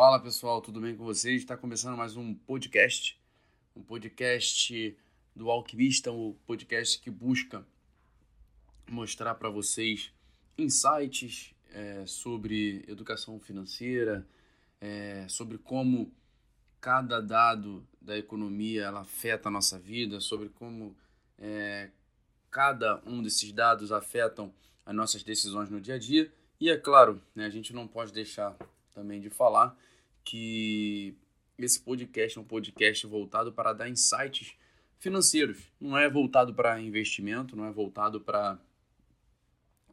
[0.00, 1.42] Fala pessoal, tudo bem com vocês?
[1.42, 3.20] Está começando mais um podcast,
[3.76, 4.96] um podcast
[5.36, 7.62] do Alquimista, um podcast que busca
[8.88, 10.10] mostrar para vocês
[10.56, 14.26] insights é, sobre educação financeira,
[14.80, 16.10] é, sobre como
[16.80, 20.96] cada dado da economia ela afeta a nossa vida, sobre como
[21.38, 21.90] é,
[22.50, 24.50] cada um desses dados afetam
[24.86, 26.32] as nossas decisões no dia a dia.
[26.58, 28.56] E é claro, né, a gente não pode deixar
[28.94, 29.76] também de falar
[30.24, 31.14] que
[31.58, 34.54] esse podcast é um podcast voltado para dar insights
[34.98, 35.70] financeiros.
[35.80, 38.58] Não é voltado para investimento, não é voltado para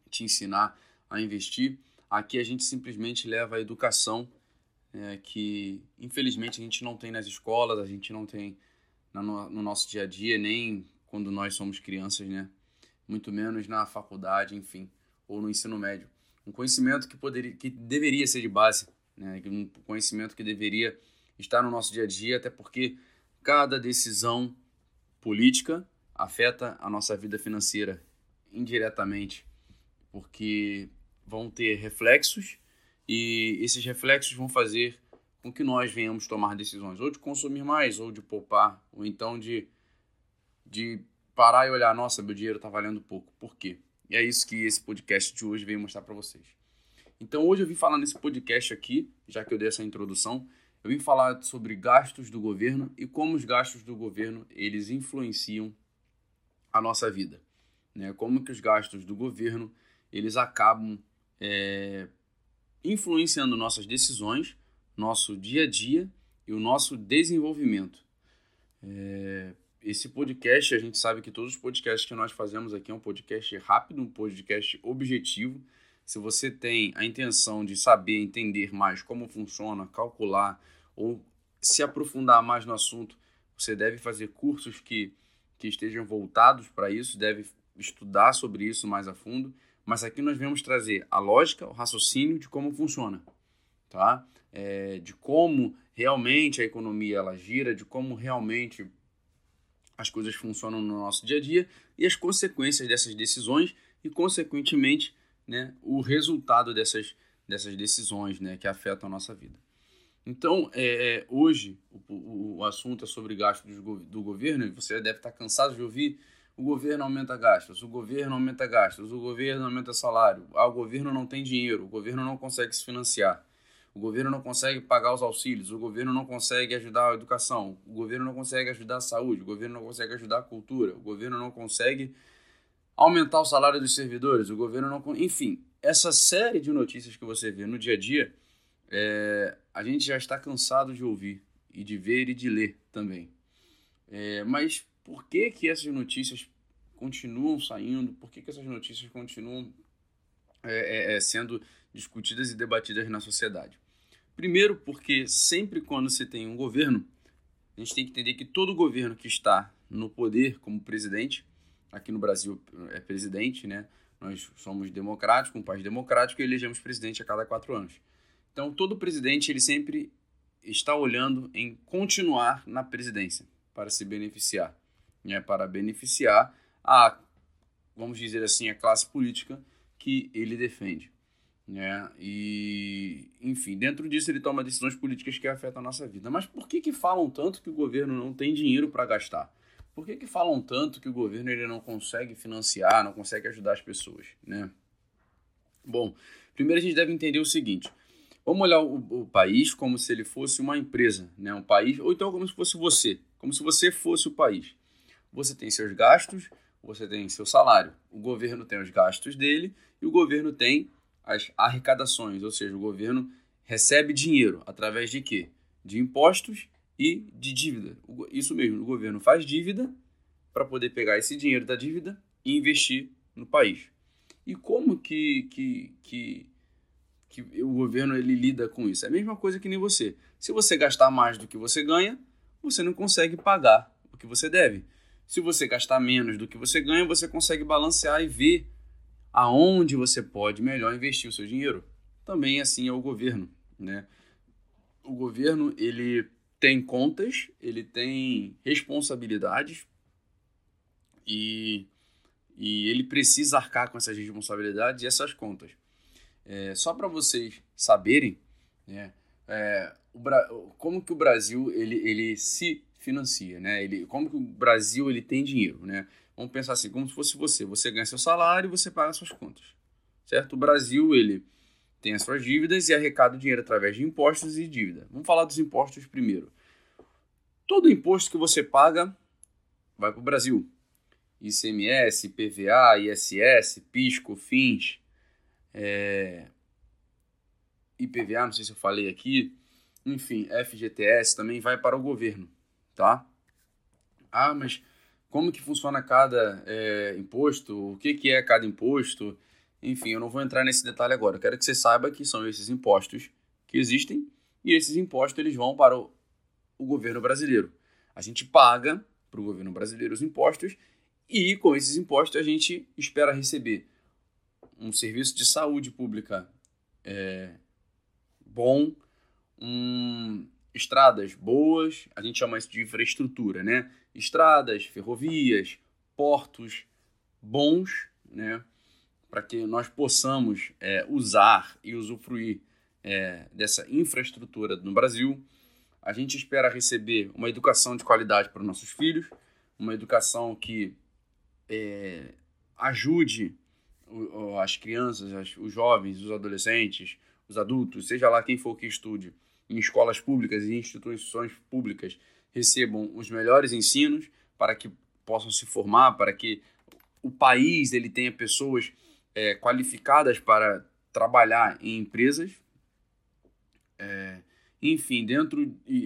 [0.09, 1.77] te ensinar a investir.
[2.09, 4.27] Aqui a gente simplesmente leva a educação
[4.93, 8.57] é, que infelizmente a gente não tem nas escolas, a gente não tem
[9.13, 12.49] no, no nosso dia a dia, nem quando nós somos crianças, né?
[13.07, 14.89] Muito menos na faculdade, enfim,
[15.27, 16.09] ou no ensino médio.
[16.45, 19.41] Um conhecimento que poderia, que deveria ser de base né?
[19.45, 20.97] um conhecimento que deveria
[21.39, 22.97] estar no nosso dia a dia, até porque
[23.43, 24.55] cada decisão
[25.21, 28.03] política afeta a nossa vida financeira
[28.51, 29.45] indiretamente,
[30.11, 30.89] porque
[31.25, 32.57] vão ter reflexos
[33.07, 34.99] e esses reflexos vão fazer
[35.41, 39.39] com que nós venhamos tomar decisões, ou de consumir mais, ou de poupar, ou então
[39.39, 39.67] de,
[40.65, 40.99] de
[41.35, 43.31] parar e olhar, nossa, meu dinheiro está valendo pouco.
[43.39, 43.79] Por quê?
[44.09, 46.56] E é isso que esse podcast de hoje veio mostrar para vocês.
[47.19, 50.47] Então hoje eu vim falar nesse podcast aqui, já que eu dei essa introdução,
[50.83, 55.73] eu vim falar sobre gastos do governo e como os gastos do governo eles influenciam
[56.71, 57.41] a nossa vida,
[57.95, 58.13] né?
[58.13, 59.73] Como que os gastos do governo
[60.13, 60.99] eles acabam
[61.41, 62.07] é,
[62.83, 64.55] influenciando nossas decisões,
[64.95, 66.07] nosso dia a dia
[66.47, 67.99] e o nosso desenvolvimento.
[68.83, 72.93] É, esse podcast, a gente sabe que todos os podcasts que nós fazemos aqui é
[72.93, 75.59] um podcast rápido, um podcast objetivo
[76.07, 80.57] se você tem a intenção de saber, entender mais como funciona, calcular
[80.95, 81.21] ou
[81.61, 83.17] se aprofundar mais no assunto,
[83.57, 85.13] você deve fazer cursos que,
[85.59, 89.53] que estejam voltados para isso, deve estudar sobre isso mais a fundo.
[89.85, 93.21] Mas aqui nós vamos trazer a lógica, o raciocínio de como funciona,
[93.89, 94.25] tá?
[94.53, 98.89] É, de como realmente a economia ela gira, de como realmente
[99.97, 101.67] as coisas funcionam no nosso dia a dia
[101.97, 105.13] e as consequências dessas decisões e, consequentemente,
[105.47, 107.15] né, o resultado dessas,
[107.47, 109.57] dessas decisões né, que afetam a nossa vida.
[110.25, 114.99] Então, é, é hoje, o, o, assunto é sobre gastos do, do governo, e você
[114.99, 116.19] deve estar cansado de ouvir
[116.57, 121.13] o governo aumenta gastos, o governo aumenta gastos, o governo aumenta salário, ah, o governo
[121.13, 123.45] não tem dinheiro, o governo não consegue se financiar,
[123.93, 127.93] o governo não consegue pagar os auxílios, o governo não consegue ajudar a educação, o
[127.93, 131.37] governo não consegue ajudar a saúde, o governo não consegue ajudar a cultura, o governo
[131.37, 132.15] não consegue
[132.97, 135.15] aumentar o salário dos servidores, o governo não.
[135.15, 138.33] Enfim, essa série de notícias que você vê no dia a dia,
[138.89, 141.41] é, a gente já está cansado de ouvir
[141.71, 143.29] e de ver e de ler também.
[144.09, 146.49] É, mas por que, que essas notícias
[146.95, 148.13] continuam saindo?
[148.13, 149.71] Por que, que essas notícias continuam
[150.63, 151.61] é, é, é sendo
[151.93, 153.79] discutidas e debatidas na sociedade?
[154.35, 157.05] Primeiro, porque sempre quando você tem um governo,
[157.75, 161.45] a gente tem que entender que todo governo que está no poder como presidente
[161.91, 162.61] aqui no Brasil
[162.91, 163.87] é presidente, né?
[164.19, 167.93] Nós somos democráticos, um país democrático e elegemos presidente a cada quatro anos.
[168.51, 170.11] Então, todo presidente ele sempre
[170.63, 174.75] está olhando em continuar na presidência para se beneficiar,
[175.23, 175.39] né?
[175.39, 176.53] Para beneficiar
[176.83, 177.17] a,
[177.95, 179.59] vamos dizer assim, a classe política
[179.99, 181.11] que ele defende.
[181.67, 182.09] Né?
[182.17, 186.29] E, enfim, dentro disso ele toma decisões políticas que afetam a nossa vida.
[186.29, 189.53] Mas por que, que falam tanto que o governo não tem dinheiro para gastar?
[189.97, 193.73] Por que, que falam tanto que o governo ele não consegue financiar, não consegue ajudar
[193.73, 194.69] as pessoas, né?
[195.83, 196.13] Bom,
[196.53, 197.91] primeiro a gente deve entender o seguinte:
[198.45, 201.51] vamos olhar o, o, país como se ele fosse uma empresa, né?
[201.51, 204.75] Um país, ou então como se fosse você, como se você fosse o país.
[205.33, 206.47] Você tem seus gastos,
[206.83, 207.91] você tem seu salário.
[208.11, 210.91] O governo tem os gastos dele e o governo tem
[211.23, 213.31] as arrecadações, ou seja, o governo
[213.63, 215.49] recebe dinheiro através de quê?
[215.83, 217.97] De impostos e de dívida.
[218.31, 219.93] Isso mesmo, o governo faz dívida
[220.53, 223.87] para poder pegar esse dinheiro da dívida e investir no país.
[224.45, 226.49] E como que, que, que,
[227.29, 229.05] que o governo ele lida com isso?
[229.05, 230.15] É a mesma coisa que nem você.
[230.39, 232.17] Se você gastar mais do que você ganha,
[232.61, 234.85] você não consegue pagar o que você deve.
[235.25, 238.71] Se você gastar menos do que você ganha, você consegue balancear e ver
[239.31, 241.83] aonde você pode melhor investir o seu dinheiro.
[242.25, 244.07] Também assim é o governo, né?
[245.03, 246.27] O governo ele
[246.59, 249.85] tem contas, ele tem responsabilidades
[251.25, 251.87] e,
[252.57, 255.71] e ele precisa arcar com essas responsabilidades e essas contas.
[256.45, 258.39] É, só para vocês saberem,
[258.87, 259.13] né,
[259.47, 263.83] é, o, como que o Brasil ele, ele se financia, né?
[263.83, 266.07] Ele, como que o Brasil ele tem dinheiro, né?
[266.35, 267.65] Vamos pensar assim, como se fosse você.
[267.65, 269.63] Você ganha seu salário e você paga suas contas,
[270.25, 270.53] certo?
[270.53, 271.43] O Brasil ele
[272.07, 275.05] tem as suas dívidas e arrecada dinheiro através de impostos e dívida.
[275.11, 276.49] Vamos falar dos impostos primeiro.
[277.67, 279.13] Todo imposto que você paga
[279.97, 280.65] vai para o Brasil.
[281.41, 284.99] ICMS, PVA, ISS, PIS, COFINS,
[285.73, 286.47] é...
[287.99, 289.53] IPVA, não sei se eu falei aqui,
[290.05, 292.49] enfim, FGTS também vai para o governo,
[292.95, 293.25] tá?
[294.31, 294.81] Ah, mas
[295.29, 297.93] como que funciona cada é, imposto?
[297.93, 299.37] O que, que é cada imposto?
[299.81, 301.37] Enfim, eu não vou entrar nesse detalhe agora.
[301.37, 303.29] Eu quero que você saiba que são esses impostos
[303.67, 304.27] que existem
[304.63, 306.11] e esses impostos eles vão para o,
[306.77, 307.71] o governo brasileiro.
[308.15, 310.75] A gente paga para o governo brasileiro os impostos
[311.29, 313.87] e com esses impostos a gente espera receber
[314.79, 316.49] um serviço de saúde pública
[317.03, 317.51] é,
[318.45, 318.91] bom,
[319.59, 323.91] um, estradas boas, a gente chama isso de infraestrutura, né?
[324.13, 325.77] Estradas, ferrovias,
[326.15, 326.85] portos
[327.41, 328.63] bons, né?
[329.29, 332.59] Para que nós possamos é, usar e usufruir
[333.03, 335.41] é, dessa infraestrutura no Brasil.
[336.01, 339.29] A gente espera receber uma educação de qualidade para os nossos filhos,
[339.77, 340.93] uma educação que
[341.69, 342.33] é,
[342.77, 343.55] ajude
[344.61, 349.33] as crianças, os jovens, os adolescentes, os adultos, seja lá quem for que estude
[349.69, 352.17] em escolas públicas e instituições públicas,
[352.53, 354.89] recebam os melhores ensinos para que
[355.25, 356.61] possam se formar, para que
[357.21, 358.93] o país ele tenha pessoas
[359.37, 362.51] é, qualificadas para trabalhar em empresas.
[363.99, 364.39] É,
[364.81, 365.63] enfim, dentro,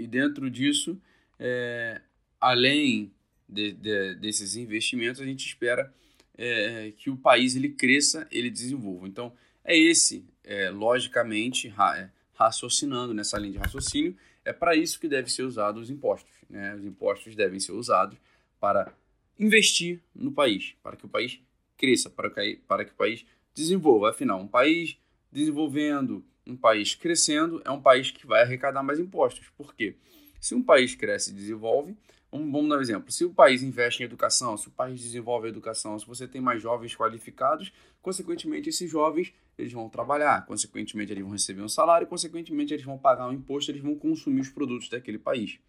[0.09, 1.01] dentro disso,
[1.39, 2.01] é,
[2.41, 3.09] além
[3.47, 5.93] de, de, desses investimentos, a gente espera
[6.37, 9.07] é, que o país ele cresça, ele desenvolva.
[9.07, 9.31] Então,
[9.63, 14.13] é esse, é, logicamente, ra, é, raciocinando nessa linha de raciocínio,
[14.43, 16.33] é para isso que deve ser usado os impostos.
[16.49, 16.75] Né?
[16.75, 18.17] Os impostos devem ser usados
[18.59, 18.93] para
[19.39, 21.39] investir no país, para que o país
[21.81, 23.25] cresça, para que, para que o país
[23.55, 24.11] desenvolva.
[24.11, 24.97] Afinal, um país
[25.31, 29.49] desenvolvendo, um país crescendo, é um país que vai arrecadar mais impostos.
[29.57, 29.95] Por quê?
[30.39, 31.97] Se um país cresce e desenvolve,
[32.31, 33.11] vamos dar um exemplo.
[33.11, 36.39] Se o país investe em educação, se o país desenvolve a educação, se você tem
[36.39, 42.07] mais jovens qualificados, consequentemente esses jovens eles vão trabalhar, consequentemente eles vão receber um salário,
[42.07, 45.59] consequentemente eles vão pagar um imposto, eles vão consumir os produtos daquele país.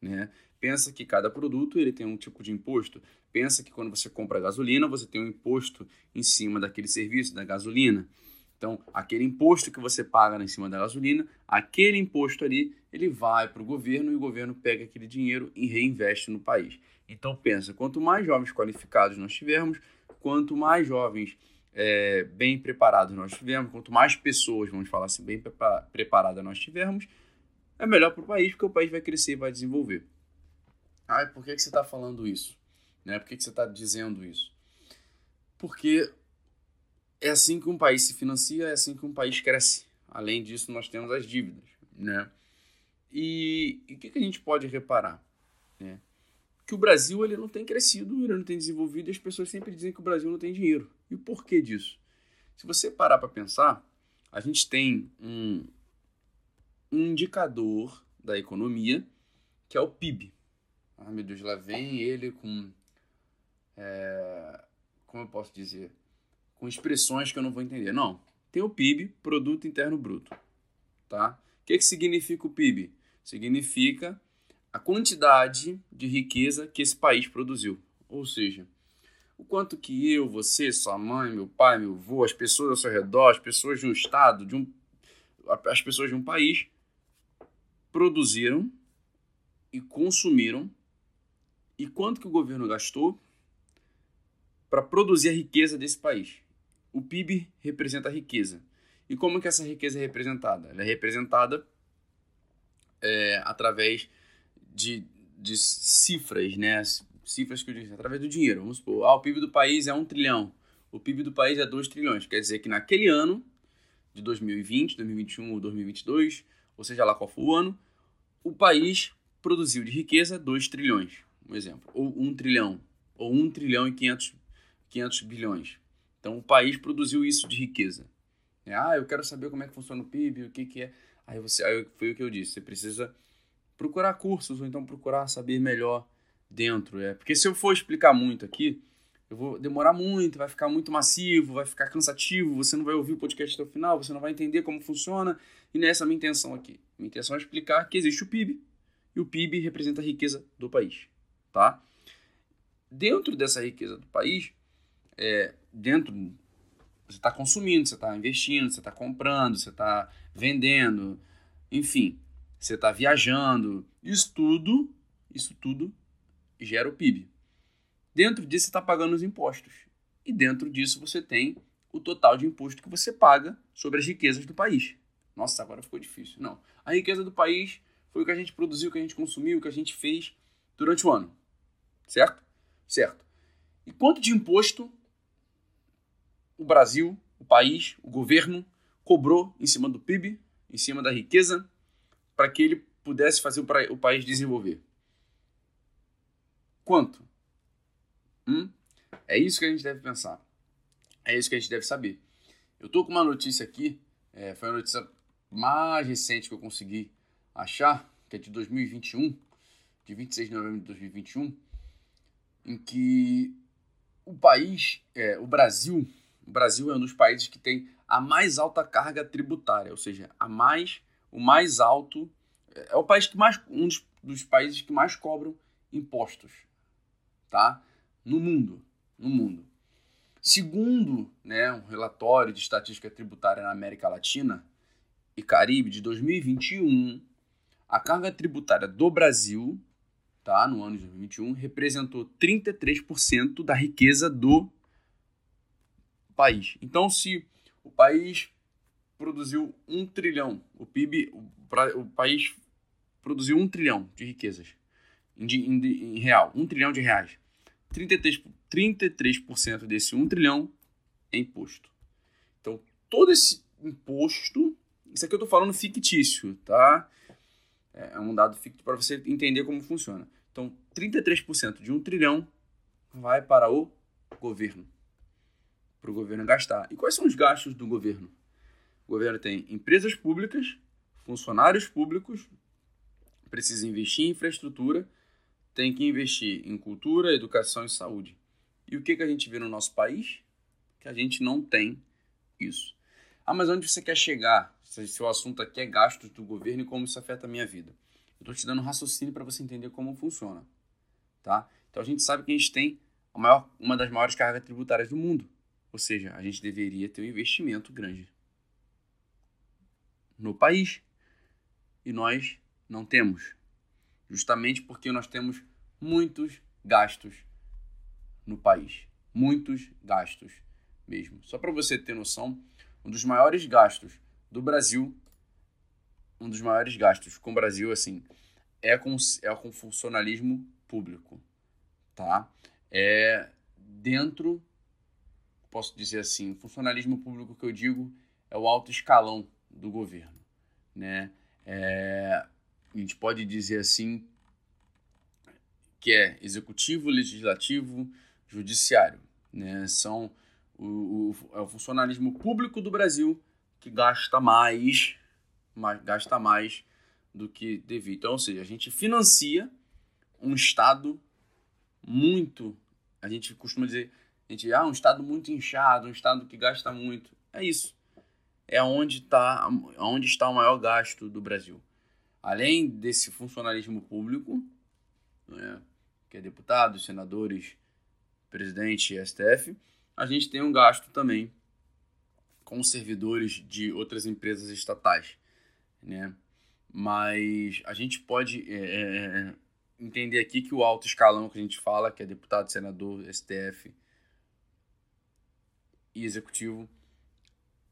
[0.00, 0.30] Né?
[0.60, 3.02] Pensa que cada produto ele tem um tipo de imposto.
[3.32, 7.44] Pensa que quando você compra gasolina, você tem um imposto em cima daquele serviço, da
[7.44, 8.08] gasolina.
[8.56, 13.48] Então, aquele imposto que você paga em cima da gasolina, aquele imposto ali, ele vai
[13.48, 16.78] para o governo e o governo pega aquele dinheiro e reinveste no país.
[17.08, 19.78] Então, pensa, quanto mais jovens qualificados nós tivermos,
[20.20, 21.36] quanto mais jovens
[21.74, 25.42] é, bem preparados nós tivermos, quanto mais pessoas, vamos falar assim, bem
[25.92, 27.06] preparadas nós tivermos,
[27.78, 30.04] é melhor para o país, porque o país vai crescer e vai desenvolver.
[31.06, 32.56] Ah, por que, que você está falando isso?
[33.04, 33.18] Né?
[33.18, 34.52] Por que, que você está dizendo isso?
[35.58, 36.12] Porque
[37.20, 39.86] é assim que um país se financia, é assim que um país cresce.
[40.08, 41.64] Além disso, nós temos as dívidas.
[41.96, 42.28] Né?
[43.12, 45.22] E o que, que a gente pode reparar?
[45.78, 46.00] Né?
[46.66, 49.70] Que o Brasil ele não tem crescido, ele não tem desenvolvido, e as pessoas sempre
[49.70, 50.90] dizem que o Brasil não tem dinheiro.
[51.10, 51.98] E o porquê disso?
[52.56, 53.86] Se você parar para pensar,
[54.32, 55.64] a gente tem um,
[56.90, 59.04] um indicador da economia
[59.68, 60.32] que é o PIB.
[60.98, 62.70] Ah, meu Deus, lá vem ele com.
[63.76, 64.64] É,
[65.06, 65.90] como eu posso dizer?
[66.58, 67.92] Com expressões que eu não vou entender.
[67.92, 68.20] Não.
[68.50, 70.34] Tem o PIB, Produto Interno Bruto.
[71.08, 71.38] Tá?
[71.62, 72.90] O que, que significa o PIB?
[73.22, 74.18] Significa
[74.72, 77.78] a quantidade de riqueza que esse país produziu.
[78.08, 78.66] Ou seja,
[79.36, 82.90] o quanto que eu, você, sua mãe, meu pai, meu avô, as pessoas ao seu
[82.90, 84.66] redor, as pessoas de um estado, de um,
[85.66, 86.66] as pessoas de um país
[87.96, 88.70] produziram
[89.72, 90.70] e consumiram
[91.78, 93.18] e quanto que o governo gastou
[94.68, 96.42] para produzir a riqueza desse país.
[96.92, 98.62] O PIB representa a riqueza.
[99.08, 100.68] E como que essa riqueza é representada?
[100.68, 101.66] Ela é representada
[103.00, 104.10] é, através
[104.74, 105.02] de,
[105.38, 106.82] de cifras, né?
[107.24, 108.60] cifras que eu disse, através do dinheiro.
[108.60, 110.52] Vamos supor, ah, o PIB do país é 1 trilhão,
[110.92, 112.26] o PIB do país é 2 trilhões.
[112.26, 113.42] Quer dizer que naquele ano,
[114.12, 116.44] de 2020, 2021 ou 2022,
[116.76, 117.78] ou seja lá qual for o ano,
[118.46, 119.10] o país
[119.42, 122.80] produziu de riqueza 2 trilhões, um exemplo, ou 1 trilhão,
[123.18, 124.34] ou 1 trilhão e 500,
[124.88, 125.78] 500 bilhões.
[126.20, 128.06] Então o país produziu isso de riqueza.
[128.64, 130.92] É, ah, eu quero saber como é que funciona o PIB, o que, que é.
[131.26, 133.12] Aí, você, aí foi o que eu disse, você precisa
[133.76, 136.06] procurar cursos ou então procurar saber melhor
[136.48, 137.00] dentro.
[137.00, 137.14] É.
[137.14, 138.80] Porque se eu for explicar muito aqui,
[139.28, 143.14] eu vou demorar muito, vai ficar muito massivo, vai ficar cansativo, você não vai ouvir
[143.14, 145.36] o podcast até o final, você não vai entender como funciona,
[145.74, 146.78] e nessa é a minha intenção aqui.
[146.98, 148.60] Minha intenção é explicar que existe o PIB
[149.14, 151.08] e o PIB representa a riqueza do país,
[151.52, 151.82] tá?
[152.90, 154.52] Dentro dessa riqueza do país,
[155.16, 156.12] é, dentro
[157.08, 161.20] você está consumindo, você está investindo, você está comprando, você está vendendo,
[161.70, 162.18] enfim,
[162.58, 163.86] você está viajando.
[164.02, 164.92] Isso tudo,
[165.32, 165.94] isso tudo
[166.60, 167.28] gera o PIB.
[168.14, 169.72] Dentro disso você está pagando os impostos.
[170.24, 171.56] E dentro disso você tem
[171.92, 174.96] o total de imposto que você paga sobre as riquezas do país.
[175.36, 176.36] Nossa, agora ficou difícil.
[176.40, 176.58] Não.
[176.82, 179.58] A riqueza do país foi o que a gente produziu, o que a gente consumiu,
[179.58, 180.34] o que a gente fez
[180.76, 181.30] durante o ano.
[182.06, 182.42] Certo?
[182.88, 183.24] Certo.
[183.86, 184.90] E quanto de imposto
[186.56, 188.64] o Brasil, o país, o governo
[189.04, 190.40] cobrou em cima do PIB,
[190.70, 191.68] em cima da riqueza,
[192.34, 194.80] para que ele pudesse fazer o país desenvolver?
[196.84, 197.22] Quanto?
[198.46, 198.70] Hum?
[199.28, 200.40] É isso que a gente deve pensar.
[201.24, 202.18] É isso que a gente deve saber.
[202.80, 204.00] Eu tô com uma notícia aqui,
[204.32, 205.06] é, foi a notícia
[205.50, 207.10] mais recente que eu consegui
[207.54, 209.36] achar, que é de 2021,
[210.04, 211.56] de 26 de novembro de 2021,
[212.64, 213.54] em que
[214.24, 216.08] o país, é, o Brasil,
[216.46, 220.30] o Brasil é um dos países que tem a mais alta carga tributária, ou seja,
[220.38, 221.00] a mais,
[221.30, 222.30] o mais alto,
[222.74, 225.54] é, é o país que mais, um dos, dos países que mais cobram
[225.92, 226.52] impostos,
[227.48, 227.82] tá?
[228.24, 228.82] No mundo,
[229.18, 229.64] no mundo.
[230.40, 234.64] Segundo né, um relatório de estatística tributária na América Latina
[235.36, 237.20] e Caribe de 2021,
[237.88, 239.78] a carga tributária do Brasil,
[240.42, 244.70] tá, no ano de 2021, representou 33% da riqueza do
[246.34, 246.78] país.
[246.80, 247.44] Então, se
[247.84, 248.48] o país
[249.18, 252.54] produziu um trilhão, o PIB, o, o país
[253.22, 254.68] produziu um trilhão de riquezas
[255.36, 257.38] em, em, em real, um trilhão de reais.
[257.92, 260.70] 33%, 33% desse 1 trilhão
[261.30, 261.90] é imposto.
[262.60, 264.76] Então, todo esse imposto,
[265.16, 267.08] isso aqui eu estou falando fictício, tá?
[267.92, 270.28] É um dado fictício para você entender como funciona.
[270.52, 272.46] Então, 33% de 1 trilhão
[273.12, 273.90] vai para o
[274.40, 274.86] governo,
[276.00, 276.86] para o governo gastar.
[276.90, 278.30] E quais são os gastos do governo?
[279.06, 280.76] O governo tem empresas públicas,
[281.24, 282.46] funcionários públicos,
[283.50, 285.08] precisa investir em infraestrutura
[285.76, 288.34] tem que investir em cultura, educação e saúde.
[288.90, 290.40] E o que, que a gente vê no nosso país?
[290.98, 292.02] Que a gente não tem
[292.58, 292.96] isso.
[293.44, 294.74] Ah, mas onde você quer chegar?
[294.86, 297.90] Se o assunto aqui é gastos do governo e como isso afeta a minha vida.
[298.38, 300.64] Eu estou te dando um raciocínio para você entender como funciona.
[301.42, 301.68] Tá?
[301.90, 302.98] Então a gente sabe que a gente tem
[303.34, 305.48] a maior, uma das maiores cargas tributárias do mundo.
[305.92, 308.28] Ou seja, a gente deveria ter um investimento grande
[310.38, 311.02] no país.
[312.04, 313.54] E nós não temos
[314.30, 315.62] justamente porque nós temos
[316.00, 317.34] muitos gastos
[318.46, 319.06] no país.
[319.34, 320.52] Muitos gastos
[321.06, 321.42] mesmo.
[321.42, 322.58] Só para você ter noção,
[323.04, 324.18] um dos maiores gastos
[324.56, 325.14] do Brasil,
[326.40, 328.24] um dos maiores gastos com o Brasil, assim,
[328.80, 331.38] é com, é com funcionalismo público,
[332.14, 332.50] tá?
[332.90, 334.62] É dentro,
[335.70, 338.10] posso dizer assim, funcionalismo público que eu digo
[338.50, 340.40] é o alto escalão do governo,
[340.94, 341.30] né?
[341.66, 342.42] É,
[342.94, 344.26] a gente pode dizer assim,
[346.00, 348.10] que é executivo, legislativo,
[348.48, 349.20] judiciário.
[349.52, 349.86] Né?
[349.86, 350.30] São
[350.78, 353.38] o, o, é o funcionalismo público do Brasil
[353.80, 355.16] que gasta mais,
[355.74, 356.84] mais, gasta mais
[357.34, 358.14] do que devia.
[358.14, 359.70] Então, ou seja, a gente financia
[360.40, 361.20] um Estado
[362.02, 362.76] muito,
[363.20, 364.12] a gente costuma dizer,
[364.48, 367.30] a gente, ah, um Estado muito inchado, um Estado que gasta muito.
[367.52, 367.94] É isso.
[368.68, 369.68] É onde, tá,
[369.98, 371.80] onde está o maior gasto do Brasil
[372.46, 374.62] além desse funcionalismo público,
[375.48, 375.82] né,
[376.30, 377.76] que é deputados, senadores,
[378.48, 379.76] presidente e STF,
[380.16, 381.50] a gente tem um gasto também
[382.66, 385.38] com servidores de outras empresas estatais,
[386.02, 386.34] né?
[386.92, 389.54] Mas a gente pode é, é, é
[389.98, 393.94] entender aqui que o alto escalão que a gente fala, que é deputado, senador, STF
[396.14, 396.86] e executivo,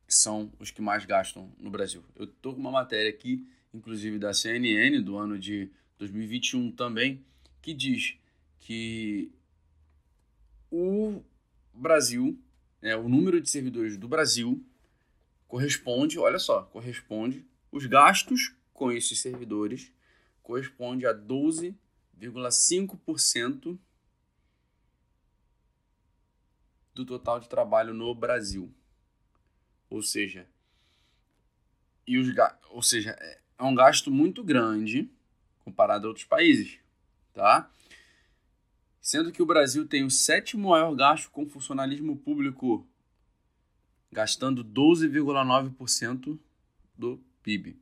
[0.07, 2.05] são os que mais gastam no Brasil.
[2.15, 7.25] Eu tô com uma matéria aqui inclusive da CNN, do ano de 2021 também,
[7.61, 8.17] que diz
[8.61, 9.31] que
[10.71, 11.21] o
[11.73, 12.39] Brasil,
[12.85, 14.63] né, o número de servidores do Brasil
[15.49, 19.91] corresponde, olha só, corresponde, os gastos com esses servidores
[20.43, 23.79] corresponde a 12,5%
[26.93, 28.71] do total de trabalho no Brasil.
[29.89, 30.47] Ou seja,
[32.07, 32.29] e os,
[32.69, 35.11] ou seja, é, é um gasto muito grande
[35.65, 36.79] comparado a outros países,
[37.33, 37.71] tá?
[39.05, 42.89] Sendo que o Brasil tem o sétimo maior gasto com funcionalismo público,
[44.11, 46.39] gastando 12,9%
[46.97, 47.77] do PIB.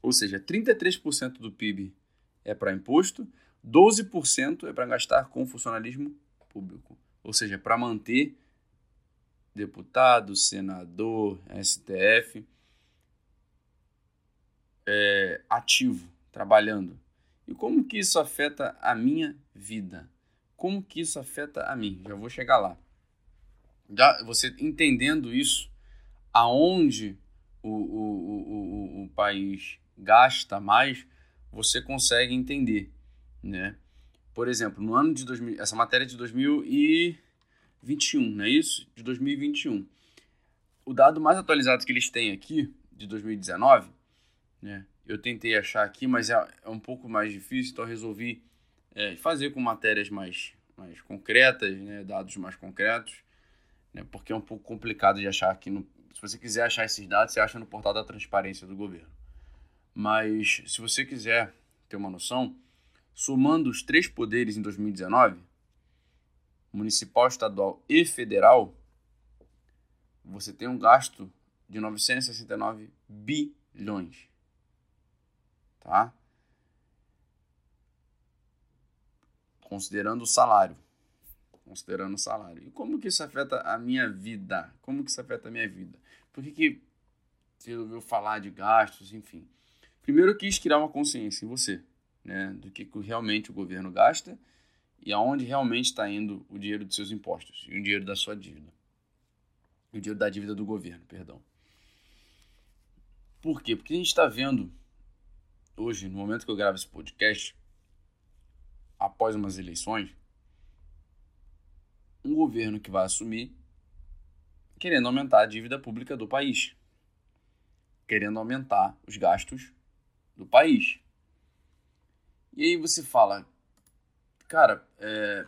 [0.00, 1.94] Ou seja, 33% do PIB
[2.42, 3.28] é para imposto,
[3.62, 6.16] 12% é para gastar com funcionalismo
[6.48, 6.96] público.
[7.22, 8.34] Ou seja, para manter
[9.54, 12.46] deputado, senador, STF
[14.86, 16.98] é, ativo, trabalhando.
[17.46, 20.10] E como que isso afeta a minha vida?
[20.62, 22.00] Como que isso afeta a mim?
[22.06, 22.78] Já vou chegar lá.
[23.92, 25.68] Já você entendendo isso,
[26.32, 27.18] aonde
[27.60, 31.04] o, o, o, o, país gasta mais,
[31.50, 32.92] você consegue entender,
[33.42, 33.74] né?
[34.32, 38.88] Por exemplo, no ano de 2000, essa matéria é de 2021, não é isso?
[38.94, 39.84] De 2021.
[40.84, 43.90] O dado mais atualizado que eles têm aqui, de 2019,
[44.62, 44.86] né?
[45.04, 48.44] Eu tentei achar aqui, mas é, é um pouco mais difícil, então resolvi
[48.94, 52.04] é, fazer com matérias mais, mais concretas, né?
[52.04, 53.14] dados mais concretos,
[53.92, 54.04] né?
[54.10, 57.34] porque é um pouco complicado de achar aqui no, se você quiser achar esses dados,
[57.34, 59.10] você acha no portal da transparência do governo.
[59.94, 61.54] Mas se você quiser
[61.88, 62.56] ter uma noção,
[63.14, 65.40] somando os três poderes em 2019,
[66.72, 68.74] municipal, estadual e federal,
[70.24, 71.30] você tem um gasto
[71.68, 74.28] de 969 bilhões.
[75.80, 76.12] Tá?
[79.72, 80.76] Considerando o salário
[81.64, 82.62] considerando o salário.
[82.66, 84.70] E como que isso afeta a minha vida?
[84.82, 85.98] Como que isso afeta a minha vida?
[86.32, 86.82] Por que, que
[87.56, 89.46] você resolveu falar de gastos, enfim?
[90.02, 91.80] Primeiro eu quis criar uma consciência em você,
[92.22, 94.38] né, do que, que realmente o governo gasta
[95.00, 98.36] e aonde realmente está indo o dinheiro dos seus impostos e o dinheiro da sua
[98.36, 98.70] dívida.
[99.92, 101.40] O dinheiro da dívida do governo, perdão.
[103.40, 103.76] Por quê?
[103.76, 104.70] Porque a gente está vendo
[105.76, 107.54] hoje, no momento que eu gravo esse podcast,
[109.04, 110.14] após umas eleições,
[112.24, 113.54] um governo que vai assumir
[114.78, 116.74] querendo aumentar a dívida pública do país,
[118.06, 119.72] querendo aumentar os gastos
[120.36, 120.98] do país.
[122.56, 123.46] E aí você fala,
[124.48, 125.46] cara, é,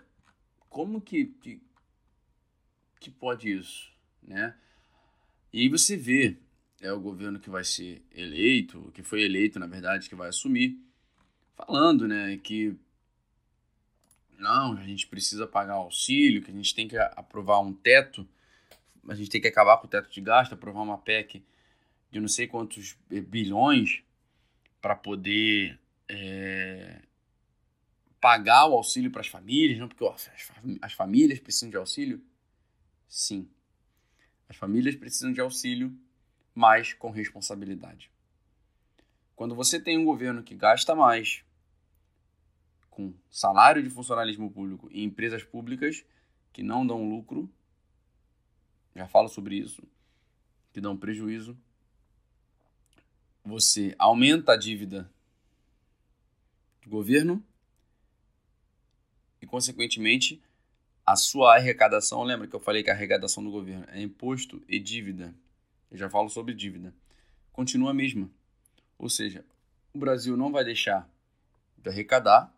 [0.68, 1.60] como que, que,
[3.00, 4.56] que pode isso, né?
[5.52, 6.38] E aí você vê
[6.80, 10.78] é o governo que vai ser eleito, que foi eleito, na verdade, que vai assumir,
[11.56, 12.76] falando, né, que
[14.44, 18.28] não, a gente precisa pagar auxílio, que a gente tem que aprovar um teto,
[19.08, 21.42] a gente tem que acabar com o teto de gasto, aprovar uma PEC
[22.10, 24.02] de não sei quantos bilhões
[24.80, 25.78] para poder
[26.08, 27.00] é,
[28.20, 30.30] pagar o auxílio para as famílias, não porque ó, as,
[30.82, 32.22] as famílias precisam de auxílio?
[33.08, 33.48] Sim,
[34.48, 35.96] as famílias precisam de auxílio,
[36.54, 38.10] mas com responsabilidade.
[39.34, 41.42] Quando você tem um governo que gasta mais,
[42.94, 46.04] com salário de funcionalismo público e empresas públicas
[46.52, 47.50] que não dão lucro,
[48.94, 49.82] já falo sobre isso,
[50.72, 51.58] que dão prejuízo.
[53.44, 55.10] Você aumenta a dívida
[56.82, 57.44] do governo
[59.42, 60.40] e, consequentemente,
[61.04, 62.22] a sua arrecadação.
[62.22, 65.34] Lembra que eu falei que a arrecadação do governo é imposto e dívida?
[65.90, 66.94] Eu já falo sobre dívida.
[67.52, 68.30] Continua a mesma.
[68.96, 69.44] Ou seja,
[69.92, 71.08] o Brasil não vai deixar
[71.76, 72.54] de arrecadar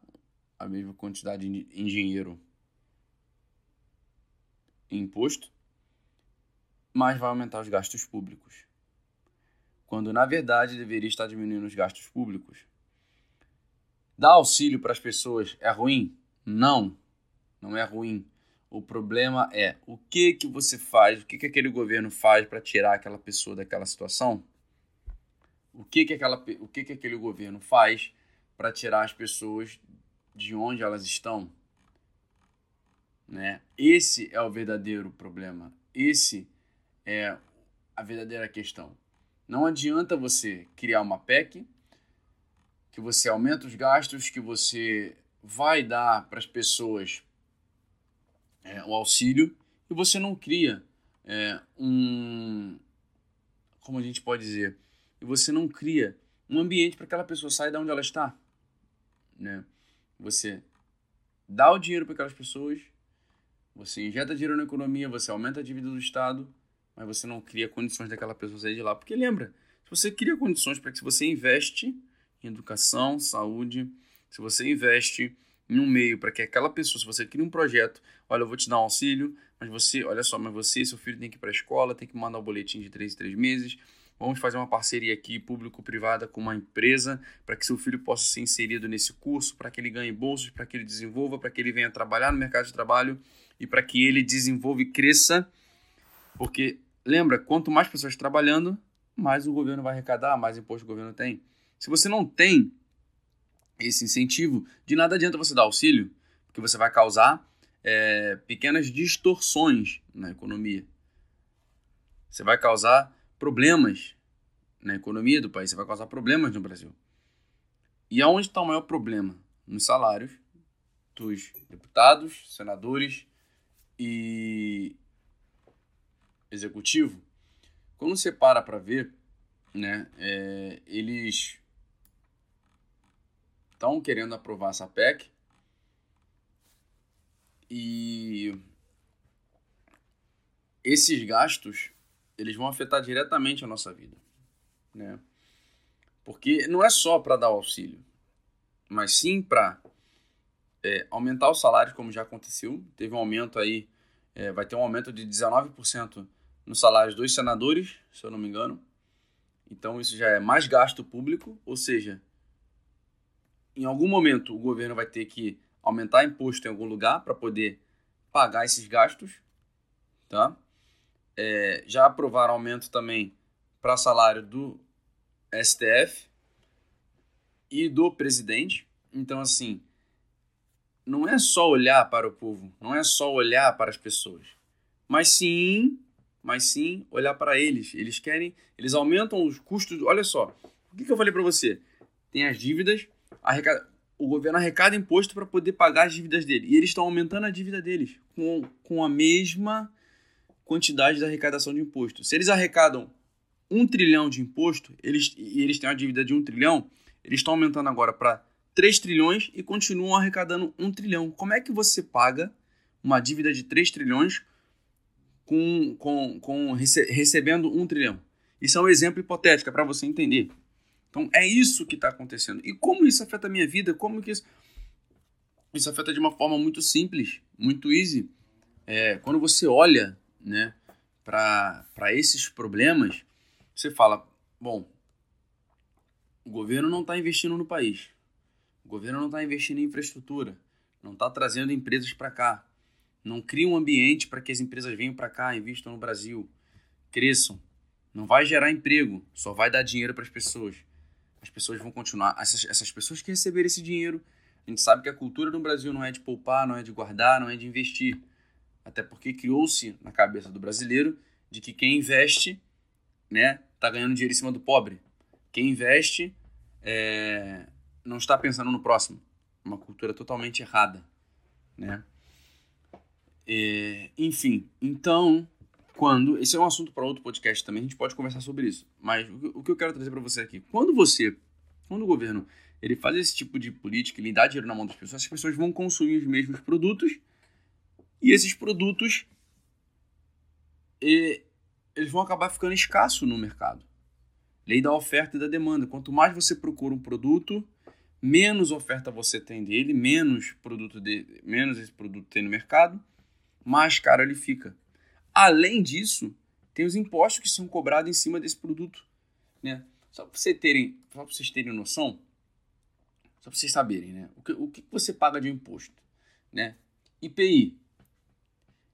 [0.59, 2.39] a mesma quantidade em dinheiro
[4.91, 5.51] em imposto,
[6.93, 8.65] mas vai aumentar os gastos públicos.
[9.87, 12.59] Quando na verdade deveria estar diminuindo os gastos públicos.
[14.19, 16.17] Dar auxílio para as pessoas é ruim?
[16.45, 16.97] Não,
[17.61, 18.25] não é ruim.
[18.71, 22.61] O problema é o que que você faz, o que que aquele governo faz para
[22.61, 24.43] tirar aquela pessoa daquela situação?
[25.73, 28.13] O que que aquela, o que que aquele governo faz
[28.57, 29.79] para tirar as pessoas
[30.37, 31.51] de onde elas estão.
[33.27, 33.63] Né?
[33.77, 35.73] Esse é o verdadeiro problema.
[35.95, 36.47] Esse
[37.05, 37.37] é
[37.97, 38.97] a verdadeira questão.
[39.49, 41.67] Não adianta você criar uma PEC
[42.93, 47.23] que você aumenta os gastos, que você vai dar para as pessoas
[48.63, 49.57] é, o auxílio
[49.89, 50.83] e você não cria
[51.25, 52.79] é, um.
[53.81, 54.77] Como a gente pode dizer?
[55.21, 56.17] E você não cria
[56.49, 58.35] um ambiente para aquela pessoa sair de onde ela está.
[59.39, 59.65] Né?
[60.19, 60.63] Você
[61.49, 62.81] dá o dinheiro para aquelas pessoas,
[63.75, 66.49] você injeta dinheiro na economia, você aumenta a dívida do Estado,
[66.97, 68.95] mas você não cria condições daquela pessoa sair de lá.
[68.95, 69.53] Porque lembra,
[69.85, 71.95] se você cria condições para que se você investe
[72.43, 73.89] em educação, saúde,
[74.31, 75.37] se você investe
[75.69, 78.57] em um meio para que aquela pessoa, se você cria um projeto, olha, eu vou
[78.57, 81.39] te dar um auxílio, mas você, olha só, mas você, seu filho tem que ir
[81.39, 83.79] para a escola, tem que mandar o um boletim de 3 em 3 meses,
[84.19, 88.41] Vamos fazer uma parceria aqui público-privada com uma empresa para que seu filho possa ser
[88.41, 91.71] inserido nesse curso, para que ele ganhe bolsas, para que ele desenvolva, para que ele
[91.71, 93.21] venha trabalhar no mercado de trabalho
[93.61, 95.47] e para que ele desenvolva e cresça.
[96.39, 98.79] Porque lembra, quanto mais pessoas trabalhando,
[99.15, 101.43] mais o governo vai arrecadar, mais imposto o governo tem.
[101.79, 102.73] Se você não tem
[103.79, 106.11] esse incentivo, de nada adianta você dar auxílio,
[106.47, 107.47] porque você vai causar
[107.85, 110.85] é, pequenas distorções na economia.
[112.31, 114.15] Você vai causar problemas
[114.81, 116.93] na economia do país, você vai causar problemas no Brasil.
[118.11, 119.37] E aonde está o maior problema?
[119.67, 120.31] Nos salários
[121.15, 123.27] dos deputados, senadores
[123.99, 124.95] e
[126.51, 127.21] executivo.
[127.97, 129.13] Quando você para para ver,
[129.73, 131.59] né, é, eles
[133.73, 135.31] estão querendo aprovar essa PEC
[137.71, 138.59] e
[140.85, 141.91] esses gastos
[142.37, 144.17] eles vão afetar diretamente a nossa vida,
[144.95, 145.19] né?
[146.25, 148.05] Porque não é só para dar auxílio,
[148.89, 149.81] mas sim para
[150.83, 152.83] é, aumentar os salários, como já aconteceu.
[152.97, 153.89] Teve um aumento aí,
[154.35, 156.27] é, vai ter um aumento de 19%
[156.65, 158.83] nos salários dos senadores, se eu não me engano.
[159.71, 162.21] Então isso já é mais gasto público, ou seja,
[163.75, 167.81] em algum momento o governo vai ter que aumentar imposto em algum lugar para poder
[168.33, 169.41] pagar esses gastos,
[170.29, 170.57] tá?
[171.37, 173.33] É, já aprovaram aumento também
[173.81, 174.81] para salário do
[175.53, 176.27] STF
[177.71, 178.87] e do presidente.
[179.13, 179.81] Então, assim,
[181.05, 184.45] não é só olhar para o povo, não é só olhar para as pessoas,
[185.07, 185.99] mas sim,
[186.43, 187.95] mas sim olhar para eles.
[187.95, 190.03] Eles querem, eles aumentam os custos.
[190.03, 190.57] Olha só,
[190.93, 191.81] o que, que eu falei para você?
[192.33, 193.07] Tem as dívidas,
[193.43, 196.67] arrecada, o governo arrecada imposto para poder pagar as dívidas dele.
[196.69, 199.93] E eles estão aumentando a dívida deles com, com a mesma
[200.67, 202.23] quantidade da arrecadação de imposto.
[202.25, 203.11] Se eles arrecadam
[203.71, 206.91] um trilhão de imposto, eles, e eles têm uma dívida de um trilhão,
[207.25, 211.31] eles estão aumentando agora para 3 trilhões e continuam arrecadando um trilhão.
[211.31, 212.53] Como é que você paga
[213.03, 214.43] uma dívida de 3 trilhões
[215.45, 218.21] com, com, com rece, recebendo um trilhão?
[218.61, 220.51] Isso é um exemplo hipotético, é para você entender.
[221.09, 222.61] Então é isso que está acontecendo.
[222.65, 223.95] E como isso afeta a minha vida?
[223.95, 224.45] Como que isso.
[225.73, 228.29] Isso afeta de uma forma muito simples, muito easy.
[228.87, 230.73] É, quando você olha né,
[231.25, 233.23] para esses problemas,
[233.75, 234.27] você fala:
[234.61, 234.89] bom,
[236.45, 238.09] o governo não está investindo no país,
[238.85, 240.57] o governo não está investindo em infraestrutura,
[241.03, 242.65] não está trazendo empresas para cá,
[243.25, 246.49] não cria um ambiente para que as empresas venham para cá, investam no Brasil,
[247.11, 247.61] cresçam.
[248.15, 250.77] Não vai gerar emprego, só vai dar dinheiro para as pessoas
[251.47, 252.37] as pessoas vão continuar.
[252.39, 254.21] Essas, essas pessoas que receberem esse dinheiro,
[254.67, 256.91] a gente sabe que a cultura no Brasil não é de poupar, não é de
[256.91, 258.19] guardar, não é de investir.
[258.87, 261.19] Até porque criou-se na cabeça do brasileiro
[261.51, 262.61] de que quem investe,
[263.29, 265.01] né, tá ganhando dinheiro em cima do pobre.
[265.51, 266.33] Quem investe
[266.83, 267.67] é,
[268.05, 269.21] não está pensando no próximo.
[269.65, 271.05] Uma cultura totalmente errada,
[271.77, 272.05] né?
[273.45, 275.49] É, enfim, então
[275.97, 276.39] quando.
[276.39, 278.87] Esse é um assunto para outro podcast também, a gente pode conversar sobre isso.
[279.01, 281.37] Mas o que eu quero trazer para você aqui, quando você,
[281.89, 282.47] quando o governo
[282.81, 285.57] ele faz esse tipo de política, ele dá dinheiro na mão das pessoas, as pessoas
[285.57, 287.19] vão consumir os mesmos produtos
[288.27, 289.25] e esses produtos
[291.01, 291.41] e,
[291.95, 293.85] eles vão acabar ficando escassos no mercado.
[294.67, 295.87] Lei da oferta e da demanda.
[295.87, 297.65] Quanto mais você procura um produto,
[298.21, 303.01] menos oferta você tem dele, menos produto de, menos esse produto tem no mercado,
[303.65, 304.77] mais caro ele fica.
[305.33, 306.35] Além disso,
[306.75, 309.07] tem os impostos que são cobrados em cima desse produto.
[309.63, 309.85] Né?
[310.11, 312.19] Só para você terem, só para vocês terem noção,
[313.41, 314.31] só para vocês saberem, né?
[314.35, 315.95] O que, o que você paga de imposto?
[316.53, 316.75] Né?
[317.23, 317.86] IPI.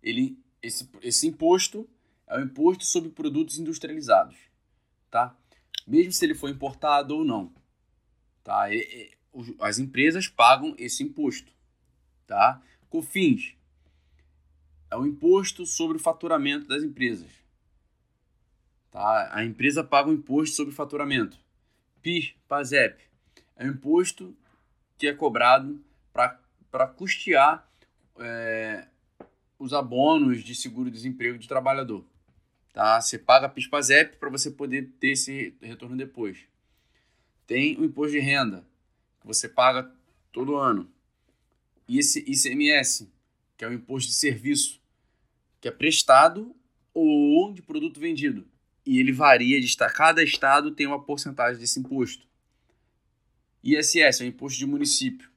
[0.03, 1.89] Ele, esse, esse imposto
[2.27, 4.37] é o imposto sobre produtos industrializados.
[5.11, 5.37] Tá?
[5.87, 7.53] Mesmo se ele for importado ou não.
[8.43, 8.67] Tá?
[9.61, 11.53] As empresas pagam esse imposto.
[12.27, 12.61] Tá?
[12.89, 13.55] COFINS
[14.91, 17.31] é o imposto sobre o faturamento das empresas.
[18.91, 19.35] Tá?
[19.35, 21.39] A empresa paga o imposto sobre o faturamento.
[22.03, 23.03] PIS, PASEP,
[23.57, 24.37] é o imposto
[24.99, 27.67] que é cobrado para custear
[28.19, 28.87] é,
[29.63, 32.05] os abonos de seguro-desemprego de trabalhador.
[32.73, 33.01] Tá?
[33.01, 36.41] Você paga PIS, PASEP para você poder ter esse retorno depois.
[37.47, 38.67] Tem o imposto de renda,
[39.21, 39.89] que você paga
[40.33, 40.91] todo ano.
[41.87, 43.09] E esse ICMS,
[43.57, 44.81] que é o imposto de serviço,
[45.61, 46.57] que é prestado
[46.93, 48.45] ou de produto vendido.
[48.85, 49.77] E ele varia de.
[49.77, 52.27] Cada estado tem uma porcentagem desse imposto.
[53.63, 55.31] ISS é o imposto de município.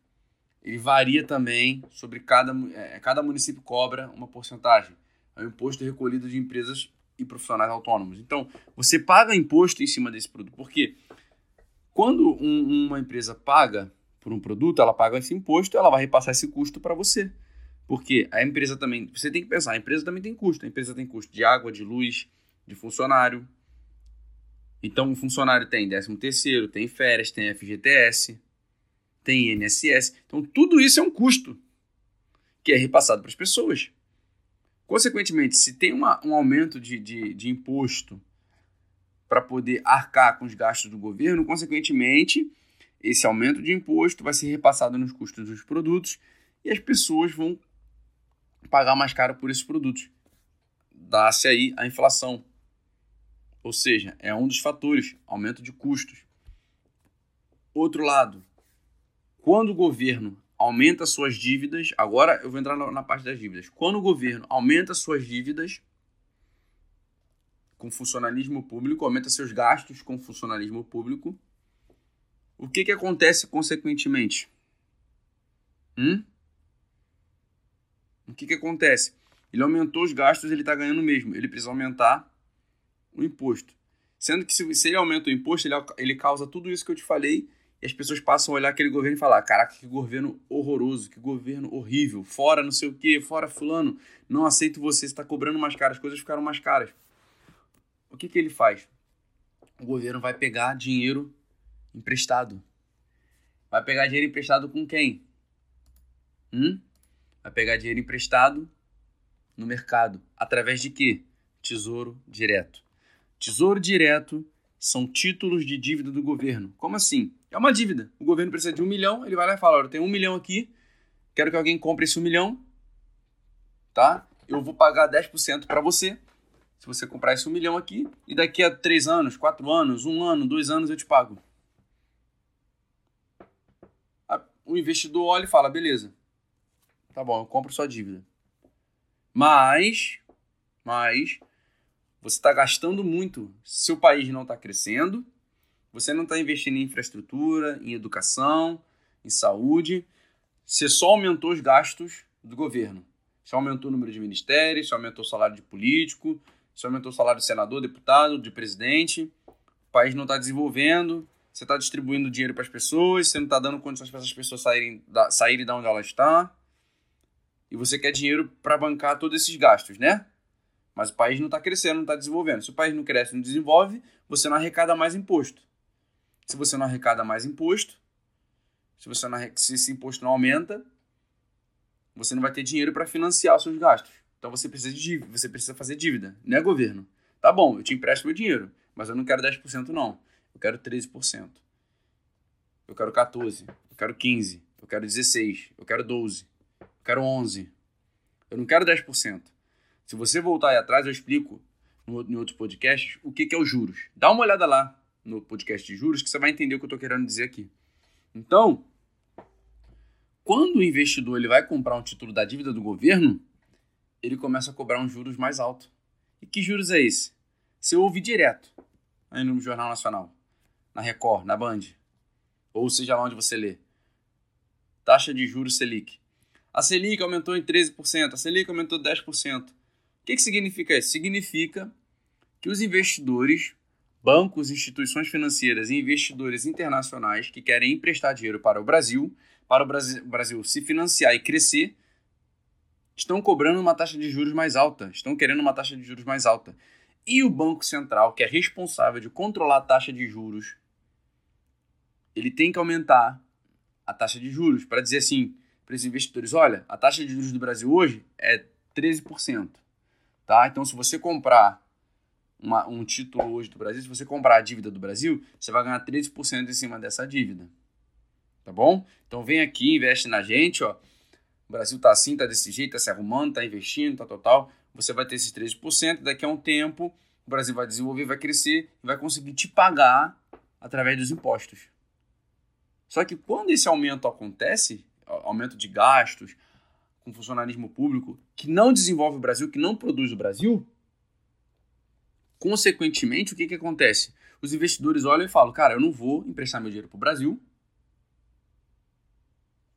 [0.65, 4.95] Ele varia também sobre cada, é, cada município cobra uma porcentagem.
[5.35, 8.17] É o imposto recolhido de empresas e profissionais autônomos.
[8.17, 10.55] Então, você paga imposto em cima desse produto.
[10.55, 10.95] Porque
[11.93, 16.31] quando um, uma empresa paga por um produto, ela paga esse imposto, ela vai repassar
[16.31, 17.31] esse custo para você.
[17.87, 20.65] Porque a empresa também, você tem que pensar, a empresa também tem custo.
[20.65, 22.27] A empresa tem custo de água, de luz,
[22.65, 23.47] de funcionário.
[24.81, 28.39] Então, o funcionário tem 13 terceiro, tem férias, tem FGTS,
[29.25, 30.15] tem INSS.
[30.25, 31.59] Então, tudo isso é um custo
[32.63, 33.91] que é repassado para as pessoas.
[34.87, 38.21] Consequentemente, se tem uma, um aumento de, de, de imposto
[39.27, 42.49] para poder arcar com os gastos do governo, consequentemente,
[43.01, 46.19] esse aumento de imposto vai ser repassado nos custos dos produtos
[46.63, 47.59] e as pessoas vão
[48.69, 50.09] pagar mais caro por esses produtos.
[50.91, 52.43] Dá-se aí a inflação.
[53.63, 56.23] Ou seja, é um dos fatores, aumento de custos.
[57.73, 58.43] Outro lado,
[59.45, 63.69] quando o governo aumenta suas dívidas, agora eu vou entrar na, parte das dívidas.
[63.69, 65.83] Quando o governo aumenta suas dívidas
[67.77, 71.37] com funcionalismo público, aumenta seus gastos com funcionalismo público,
[72.57, 74.49] o que, que acontece consequentemente?
[75.95, 76.23] Hum?
[78.27, 79.13] O que, que acontece?
[79.53, 81.35] Ele aumentou os gastos, ele está ganhando mesmo.
[81.35, 82.27] Ele precisa aumentar
[83.13, 83.75] o imposto.
[84.17, 86.95] Sendo que se, se ele aumenta o imposto, ele, ele causa tudo isso que eu
[86.95, 87.47] te falei
[87.81, 91.19] e as pessoas passam a olhar aquele governo e falar: caraca, que governo horroroso, que
[91.19, 95.59] governo horrível, fora não sei o que, fora Fulano, não aceito você, você está cobrando
[95.59, 96.89] mais caro, as coisas ficaram mais caras.
[98.09, 98.87] O que, que ele faz?
[99.79, 101.33] O governo vai pegar dinheiro
[101.93, 102.61] emprestado.
[103.69, 105.21] Vai pegar dinheiro emprestado com quem?
[106.51, 106.79] Hum?
[107.43, 108.69] Vai pegar dinheiro emprestado
[109.57, 110.21] no mercado.
[110.37, 111.23] Através de quê?
[111.61, 112.81] Tesouro direto.
[113.37, 114.47] Tesouro direto
[114.79, 116.73] são títulos de dívida do governo.
[116.77, 117.33] Como assim?
[117.55, 118.11] É uma dívida.
[118.19, 120.09] O governo precisa de um milhão, ele vai lá e fala: Olha, eu tenho um
[120.09, 120.69] milhão aqui,
[121.33, 122.61] quero que alguém compre esse um milhão,
[123.93, 124.27] tá?
[124.45, 126.19] Eu vou pagar 10% para você,
[126.77, 130.21] se você comprar esse um milhão aqui, e daqui a três anos, quatro anos, um
[130.21, 131.41] ano, dois anos eu te pago.
[134.65, 136.13] O investidor olha e fala: beleza,
[137.13, 138.21] tá bom, eu compro sua dívida.
[139.33, 140.19] Mas,
[140.83, 141.39] mas,
[142.21, 143.49] você está gastando muito.
[143.63, 145.25] Seu país não está crescendo,
[145.95, 148.81] você não está investindo em infraestrutura, em educação,
[149.23, 150.05] em saúde.
[150.65, 153.01] Você só aumentou os gastos do governo.
[153.41, 156.37] Você aumentou o número de ministérios, você aumentou o salário de político,
[156.75, 159.31] você aumentou o salário de senador, deputado, de presidente.
[159.47, 159.53] O
[159.93, 163.79] país não está desenvolvendo, você está distribuindo dinheiro para as pessoas, você não está dando
[163.79, 166.49] condições para essas pessoas saírem da, saírem da onde elas estão.
[167.71, 170.25] E você quer dinheiro para bancar todos esses gastos, né?
[170.93, 172.63] Mas o país não está crescendo, não está desenvolvendo.
[172.63, 175.64] Se o país não cresce, não desenvolve, você não arrecada mais imposto.
[176.45, 177.97] Se você não arrecada mais imposto,
[178.97, 180.85] se, você não, se esse imposto não aumenta,
[182.15, 184.11] você não vai ter dinheiro para financiar os seus gastos.
[184.39, 187.05] Então você precisa de dívida, você precisa fazer dívida, né, governo?
[187.41, 190.19] Tá bom, eu te empresto meu dinheiro, mas eu não quero 10% não.
[190.53, 191.49] Eu quero 13%.
[192.87, 196.45] Eu quero 14, eu quero 15, eu quero 16, eu quero 12,
[196.79, 197.71] eu quero 11.
[198.51, 199.41] Eu não quero 10%.
[200.05, 201.59] Se você voltar aí atrás, eu explico
[202.07, 204.09] em outros podcasts o que, que é os juros.
[204.15, 204.95] Dá uma olhada lá
[205.25, 207.67] no podcast de juros que você vai entender o que eu estou querendo dizer aqui.
[208.33, 208.85] Então,
[210.43, 213.41] quando o investidor ele vai comprar um título da dívida do governo,
[214.21, 215.89] ele começa a cobrar um juros mais alto.
[216.41, 217.31] E que juros é esse?
[217.79, 218.71] Você ouve direto
[219.31, 220.31] aí no Jornal Nacional,
[220.93, 221.81] na Record, na Band,
[222.71, 223.77] ou seja lá onde você lê.
[225.03, 226.19] Taxa de juros Selic.
[226.73, 229.61] A Selic aumentou em 13%, a Selic aumentou 10%.
[229.61, 229.65] O
[230.25, 231.09] que, que significa isso?
[231.09, 231.91] Significa
[232.59, 233.75] que os investidores
[234.25, 239.31] bancos, instituições financeiras e investidores internacionais que querem emprestar dinheiro para o Brasil,
[239.67, 239.87] para o
[240.25, 241.95] Brasil, se financiar e crescer,
[243.15, 246.47] estão cobrando uma taxa de juros mais alta, estão querendo uma taxa de juros mais
[246.47, 246.75] alta.
[247.27, 250.75] E o Banco Central, que é responsável de controlar a taxa de juros,
[252.35, 253.39] ele tem que aumentar
[254.07, 257.51] a taxa de juros para dizer assim para os investidores: olha, a taxa de juros
[257.51, 259.69] do Brasil hoje é 13%.
[260.47, 260.67] Tá?
[260.67, 261.84] Então, se você comprar
[262.65, 265.83] uma, um título hoje do Brasil, se você comprar a dívida do Brasil, você vai
[265.83, 267.67] ganhar 13% em cima dessa dívida.
[268.63, 269.05] Tá bom?
[269.27, 270.97] Então vem aqui, investe na gente, ó.
[271.69, 274.71] O Brasil tá assim, tá desse jeito, tá se arrumando, tá investindo, tá total.
[274.93, 277.13] Você vai ter esses 13%, daqui a um tempo
[277.45, 280.35] o Brasil vai desenvolver, vai crescer e vai conseguir te pagar
[280.81, 281.87] através dos impostos.
[283.07, 286.55] Só que quando esse aumento acontece, aumento de gastos
[287.23, 290.85] com funcionalismo público, que não desenvolve o Brasil, que não produz o Brasil,
[292.59, 294.33] Consequentemente, o que, que acontece?
[294.61, 297.61] Os investidores olham e falam: cara, eu não vou emprestar meu dinheiro para o Brasil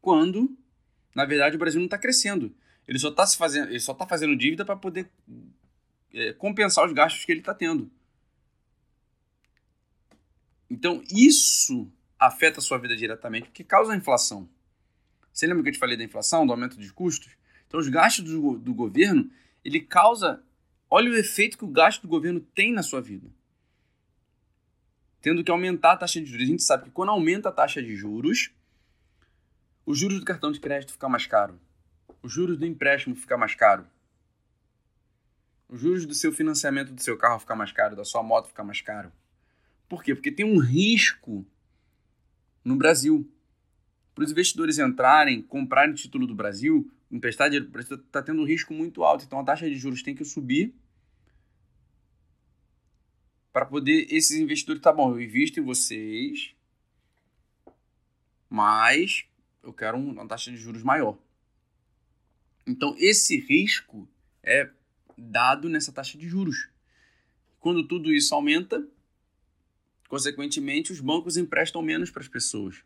[0.01, 0.57] quando,
[1.15, 2.55] na verdade, o Brasil não está crescendo.
[2.87, 5.11] Ele só está fazendo, ele só tá fazendo dívida para poder
[6.15, 7.91] é, compensar os gastos que ele está tendo.
[10.71, 14.49] Então, isso afeta a sua vida diretamente, porque causa a inflação.
[15.33, 17.37] Você lembra que eu te falei da inflação, do aumento de custos?
[17.67, 19.31] Então, os gastos do, do governo,
[19.65, 20.43] ele causa
[20.91, 23.29] Olha o efeito que o gasto do governo tem na sua vida.
[25.21, 26.43] tendo que aumentar a taxa de juros.
[26.43, 28.51] A gente sabe que quando aumenta a taxa de juros,
[29.85, 31.59] os juros do cartão de crédito fica mais caro.
[32.23, 33.87] Os juros do empréstimo fica mais caro.
[35.69, 38.65] Os juros do seu financiamento do seu carro fica mais caro, da sua moto fica
[38.65, 39.13] mais caro.
[39.89, 40.15] Por quê?
[40.15, 41.45] Porque tem um risco
[42.65, 43.31] no Brasil.
[44.15, 49.03] Para os investidores entrarem, comprarem título do Brasil, emprestar dinheiro está tendo um risco muito
[49.05, 49.25] alto.
[49.25, 50.75] Então a taxa de juros tem que subir
[53.53, 56.55] para poder esses investidores, tá bom, eu invisto em vocês,
[58.49, 59.25] mas
[59.63, 61.19] eu quero uma taxa de juros maior.
[62.67, 64.09] Então esse risco
[64.43, 64.71] é
[65.17, 66.69] dado nessa taxa de juros.
[67.59, 68.87] Quando tudo isso aumenta,
[70.09, 72.85] consequentemente os bancos emprestam menos para as pessoas.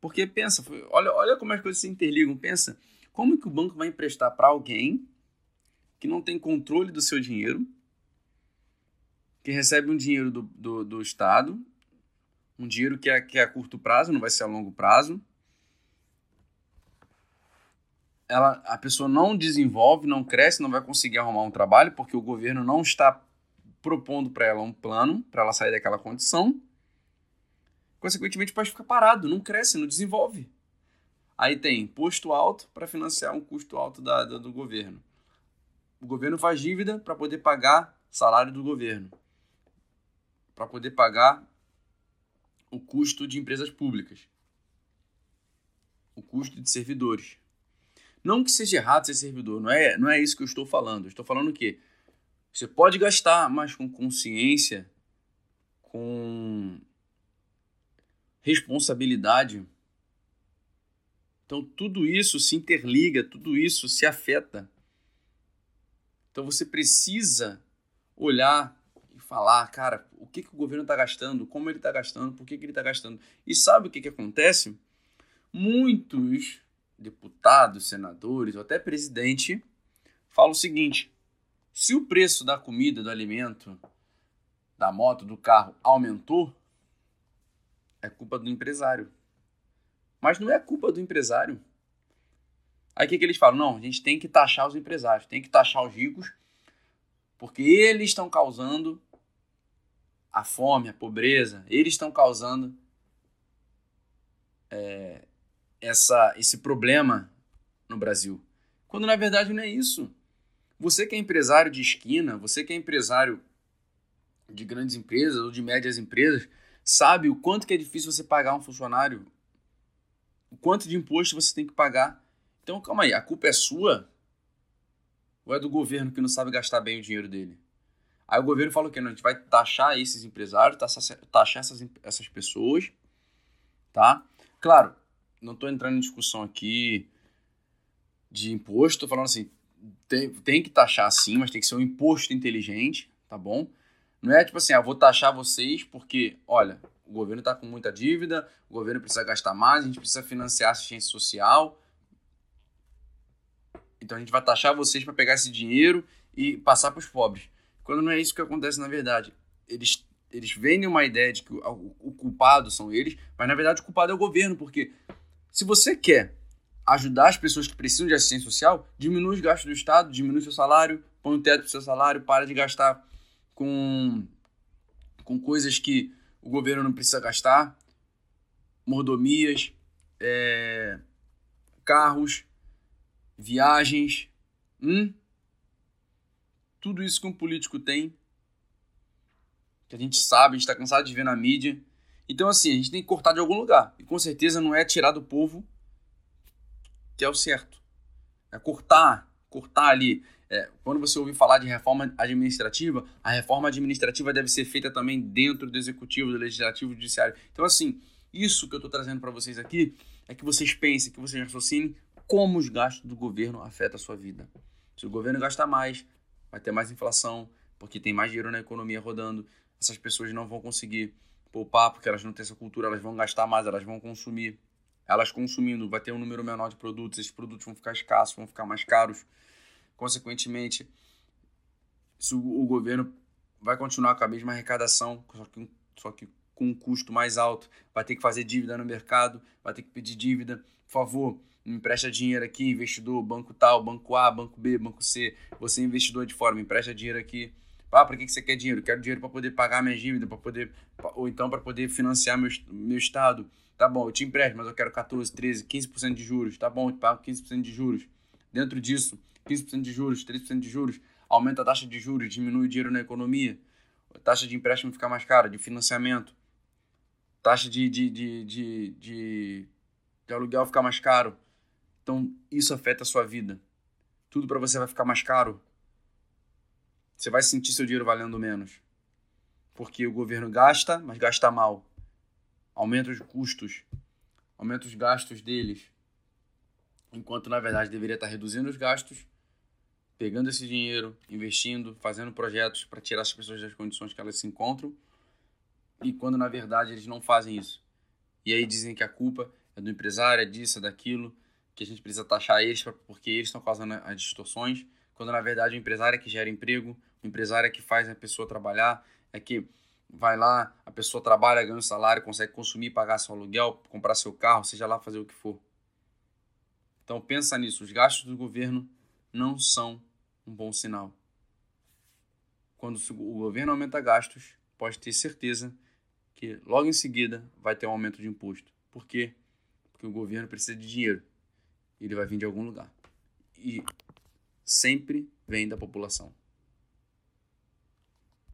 [0.00, 2.36] Porque pensa, olha, olha como as coisas se interligam.
[2.36, 2.78] Pensa,
[3.18, 5.04] como que o banco vai emprestar para alguém
[5.98, 7.66] que não tem controle do seu dinheiro,
[9.42, 11.60] que recebe um dinheiro do, do, do Estado,
[12.56, 15.20] um dinheiro que é, que é a curto prazo, não vai ser a longo prazo.
[18.28, 22.22] Ela, a pessoa não desenvolve, não cresce, não vai conseguir arrumar um trabalho porque o
[22.22, 23.20] governo não está
[23.82, 26.62] propondo para ela um plano para ela sair daquela condição.
[27.98, 30.48] Consequentemente, pode ficar parado, não cresce, não desenvolve.
[31.38, 35.00] Aí tem imposto alto para financiar um custo alto da, do governo.
[36.00, 39.08] O governo faz dívida para poder pagar salário do governo,
[40.52, 41.48] para poder pagar
[42.72, 44.28] o custo de empresas públicas,
[46.16, 47.38] o custo de servidores.
[48.24, 51.04] Não que seja errado ser servidor, não é, não é isso que eu estou falando.
[51.04, 51.78] Eu estou falando que
[52.52, 54.90] você pode gastar, mas com consciência,
[55.80, 56.80] com
[58.42, 59.64] responsabilidade
[61.48, 64.70] então tudo isso se interliga, tudo isso se afeta.
[66.30, 67.58] Então você precisa
[68.14, 68.78] olhar
[69.16, 72.46] e falar, cara, o que, que o governo está gastando, como ele está gastando, por
[72.46, 73.18] que, que ele está gastando.
[73.46, 74.78] E sabe o que, que acontece?
[75.50, 76.60] Muitos
[76.98, 79.64] deputados, senadores ou até presidente
[80.28, 81.10] falam o seguinte:
[81.72, 83.80] se o preço da comida, do alimento,
[84.76, 86.54] da moto, do carro aumentou,
[88.02, 89.10] é culpa do empresário.
[90.20, 91.60] Mas não é culpa do empresário.
[92.94, 93.56] Aí o que, que eles falam?
[93.56, 96.32] Não, a gente tem que taxar os empresários, tem que taxar os ricos,
[97.38, 99.00] porque eles estão causando
[100.32, 102.74] a fome, a pobreza, eles estão causando
[104.70, 105.22] é,
[105.80, 107.30] essa, esse problema
[107.88, 108.40] no Brasil.
[108.86, 110.10] Quando na verdade não é isso.
[110.78, 113.40] Você que é empresário de esquina, você que é empresário
[114.48, 116.48] de grandes empresas ou de médias empresas,
[116.84, 119.26] sabe o quanto que é difícil você pagar um funcionário
[120.50, 122.22] o quanto de imposto você tem que pagar.
[122.62, 124.08] Então, calma aí, a culpa é sua?
[125.44, 127.58] Ou é do governo que não sabe gastar bem o dinheiro dele?
[128.26, 129.00] Aí o governo fala o quê?
[129.00, 130.78] Não, a gente vai taxar esses empresários,
[131.30, 132.92] taxar essas, essas pessoas,
[133.92, 134.22] tá?
[134.60, 134.94] Claro,
[135.40, 137.08] não estou entrando em discussão aqui
[138.30, 139.50] de imposto, estou falando assim,
[140.06, 143.66] tem, tem que taxar sim, mas tem que ser um imposto inteligente, tá bom?
[144.20, 147.92] Não é tipo assim, ah, vou taxar vocês porque, olha, o governo está com muita
[147.92, 151.80] dívida, o governo precisa gastar mais, a gente precisa financiar assistência social.
[154.00, 156.04] Então a gente vai taxar vocês para pegar esse dinheiro
[156.36, 157.48] e passar para os pobres.
[157.82, 159.32] Quando não é isso que acontece na verdade.
[159.68, 163.80] Eles, eles vendem uma ideia de que o, o, culpado são eles, mas na verdade
[163.80, 164.92] o culpado é o governo, porque
[165.50, 166.34] se você quer
[166.86, 170.52] ajudar as pessoas que precisam de assistência social, diminui os gastos do Estado, diminui seu
[170.52, 173.06] salário, põe um teto para o seu salário, para de gastar
[173.58, 174.24] com,
[175.24, 177.76] com coisas que o governo não precisa gastar,
[178.86, 179.72] mordomias,
[180.20, 181.00] é,
[181.84, 182.44] carros,
[183.36, 184.28] viagens,
[184.80, 185.12] hum?
[186.80, 188.14] tudo isso que um político tem,
[189.88, 191.76] que a gente sabe, a gente está cansado de ver na mídia.
[192.28, 193.92] Então, assim, a gente tem que cortar de algum lugar.
[193.98, 195.66] E com certeza não é tirar do povo
[197.16, 197.82] que é o certo.
[198.52, 204.32] É cortar, cortar ali é, quando você ouvir falar de reforma administrativa, a reforma administrativa
[204.32, 207.34] deve ser feita também dentro do executivo, do legislativo, do judiciário.
[207.52, 208.00] Então, assim,
[208.32, 209.94] isso que eu estou trazendo para vocês aqui
[210.26, 211.94] é que vocês pensem, que vocês raciocinem
[212.26, 214.48] como os gastos do governo afetam a sua vida.
[214.96, 216.04] Se o governo gastar mais,
[216.50, 217.48] vai ter mais inflação,
[217.78, 219.46] porque tem mais dinheiro na economia rodando,
[219.80, 221.14] essas pessoas não vão conseguir
[221.52, 224.58] poupar, porque elas não têm essa cultura, elas vão gastar mais, elas vão consumir.
[225.06, 228.46] Elas consumindo, vai ter um número menor de produtos, esses produtos vão ficar escassos, vão
[228.46, 229.24] ficar mais caros.
[229.98, 230.88] Consequentemente,
[232.20, 233.12] se o, governo
[233.60, 237.68] vai continuar com a mesma arrecadação, só que, só que com um custo mais alto,
[237.92, 241.74] vai ter que fazer dívida no mercado, vai ter que pedir dívida, por favor, me
[241.74, 246.32] empresta dinheiro aqui, investidor, banco tal, banco A, banco B, banco C, você investidor de
[246.32, 247.52] fora, me empresta dinheiro aqui,
[247.90, 248.80] Ah, para que, que você quer dinheiro?
[248.82, 250.70] Quero dinheiro para poder pagar minha dívida, para poder
[251.16, 253.50] ou então para poder financiar meu, meu estado.
[253.76, 256.56] Tá bom, eu te empresto, mas eu quero 14, 13, 15% de juros.
[256.56, 258.06] Tá bom, eu te pago 15% de juros.
[258.52, 259.18] Dentro disso,
[259.48, 263.00] 15% de juros, 3% de juros, aumenta a taxa de juros, diminui o dinheiro na
[263.00, 263.58] economia.
[264.14, 266.34] A taxa de empréstimo fica mais cara, de financiamento.
[267.42, 269.68] Taxa de, de, de, de, de,
[270.26, 271.36] de aluguel fica mais caro.
[272.02, 273.60] Então, isso afeta a sua vida.
[274.30, 275.60] Tudo para você vai ficar mais caro.
[277.16, 278.80] Você vai sentir seu dinheiro valendo menos.
[279.74, 281.88] Porque o governo gasta, mas gasta mal
[282.78, 283.82] aumenta os custos,
[284.56, 285.90] aumenta os gastos deles,
[287.12, 289.26] enquanto na verdade deveria estar reduzindo os gastos,
[290.18, 294.46] pegando esse dinheiro, investindo, fazendo projetos para tirar as pessoas das condições que elas se
[294.46, 294.92] encontram,
[296.02, 297.82] e quando na verdade eles não fazem isso.
[298.44, 301.34] E aí dizem que a culpa é do empresário, é disso, é daquilo,
[301.74, 305.76] que a gente precisa taxar eles porque eles estão causando as distorções, quando na verdade
[305.76, 309.38] o empresário é que gera emprego, o empresário é que faz a pessoa trabalhar, é
[309.38, 309.64] que
[310.10, 314.32] vai lá, a pessoa trabalha, ganha um salário, consegue consumir, pagar seu aluguel, comprar seu
[314.32, 315.58] carro, seja lá fazer o que for.
[317.04, 318.88] Então pensa nisso, os gastos do governo
[319.32, 320.00] não são
[320.48, 321.12] um bom sinal.
[322.78, 325.74] Quando o governo aumenta gastos, pode ter certeza
[326.34, 328.72] que logo em seguida vai ter um aumento de imposto.
[328.90, 329.34] Por quê?
[329.92, 331.22] Porque o governo precisa de dinheiro.
[332.00, 332.90] Ele vai vir de algum lugar.
[333.58, 333.82] E
[334.64, 336.32] sempre vem da população.